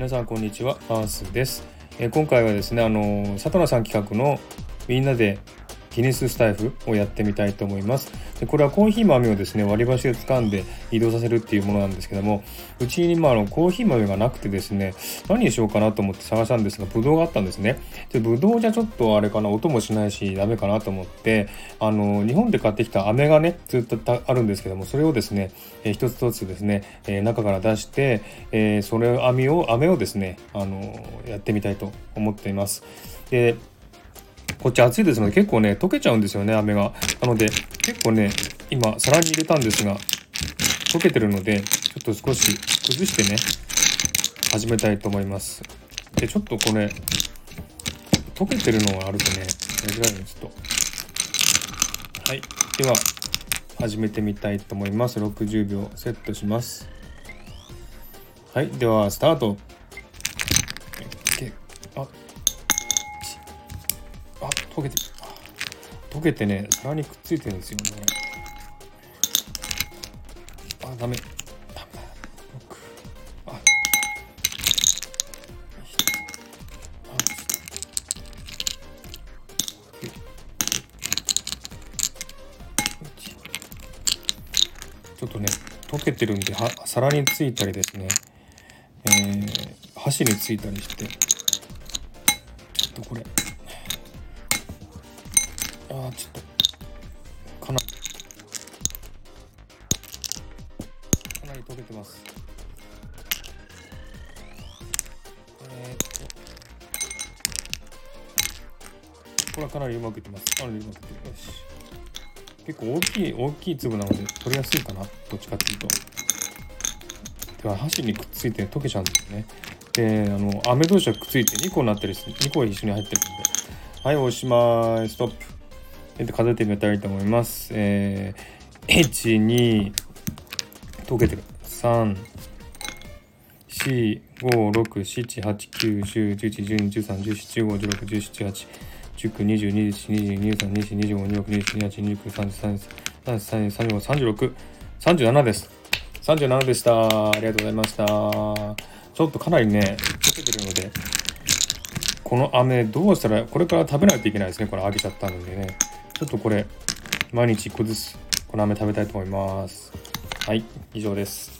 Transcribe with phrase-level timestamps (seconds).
[0.00, 1.62] 皆さんこんにちはアースです、
[1.98, 4.40] えー今回はですねあのー佐藤さん企画の
[4.88, 5.38] みんなで
[5.90, 8.12] ギネススタイフをやってみたいと思います。
[8.38, 12.42] でこれはコーヒー豆をですね割り箸で掴んで移動させるっていうものなんですけども
[12.78, 14.94] うちにまあのコーヒー豆がなくてですね
[15.28, 17.78] 何にしようかなと思って探したんですがブドウがあったんですね。
[18.12, 21.48] でブドウじゃちょっとあれかな音もしないしダメかなと思って
[21.78, 25.50] あの日本で買ってきた飴がねずっとあるんですけどもそれをですね、
[25.84, 30.94] えー一つ一つですね、えー中から出して、えーそれを網を飴をですねあの
[31.26, 32.82] やってみたいと思っています。
[33.30, 33.56] で
[34.62, 36.92] こっち暑いですので結構ね溶けちゃうんですよね飴が。
[37.22, 37.48] なので
[37.82, 38.30] 結構ね
[38.70, 39.96] 今皿に入れたんですが
[40.92, 42.56] 溶けてるのでちょっと少し
[42.86, 43.36] 崩してね
[44.52, 45.62] 始めたいと思います。
[46.16, 46.92] でちょっとこれ
[48.34, 49.48] 溶けてるのがあるとねやり
[49.94, 50.50] づらいのでちょっ
[52.24, 52.30] と。
[52.30, 52.42] はい。
[52.76, 52.94] では
[53.78, 55.18] 始めてみたいと思います。
[55.18, 56.86] 60秒セットします。
[58.52, 58.68] はい。
[58.68, 59.56] ではスタート。
[64.42, 64.96] あ溶けて
[66.10, 67.84] 溶けてね皿にくっついてるんですよね。
[70.82, 71.16] あダメ。
[71.16, 72.00] ダメだ
[72.54, 72.76] 六
[73.46, 73.60] あ
[85.16, 85.46] ちょっとね
[85.88, 88.08] 溶けてるんでは皿についたりですね、
[89.04, 91.04] えー箸についたりして。
[91.04, 93.22] ちょっとこれ。
[95.92, 96.42] あちょっ
[97.60, 97.66] と。
[97.66, 97.86] かなか
[101.46, 102.22] なり溶けてます。
[105.68, 106.04] えーっと。
[109.52, 110.44] これはかなりうまくいってます。
[110.54, 111.30] かなりうまくいってる。
[111.30, 111.48] よし。
[112.66, 115.00] 結構大きい大きい粒なので取りやすいかな。
[115.02, 115.88] どっちかっていうと。
[117.64, 119.44] では箸にくっついて溶けちゃうんですよね。
[119.92, 123.30] であの飴同士がくっついて2個になったりする2個一緒に入ってるんで。
[124.04, 125.08] はいおしまい。
[125.08, 125.59] ストップ。
[126.18, 127.70] で数えてみたいと思います。
[127.72, 129.92] えー、12
[131.06, 132.16] 溶けてる3
[133.68, 138.66] 4 5 6 7 8 9 10 11 12 13 14 15 16 17 18
[139.16, 143.70] 19 20 21 22 23 24 25 26 27 28 29 30 31 32 33
[143.70, 144.54] 34 35 36
[145.00, 145.70] 37です
[146.22, 150.90] 37でしたありがとうございましたちょっとかなりね溶けてるので
[152.22, 155.76] この飴どうしたらこれから食べないといけないですねこれ揚げちゃったのでね
[156.20, 156.66] ちょっとこれ
[157.32, 159.90] 毎日1個ずつこの飴食べたいと思います。
[160.46, 161.59] はい以上です。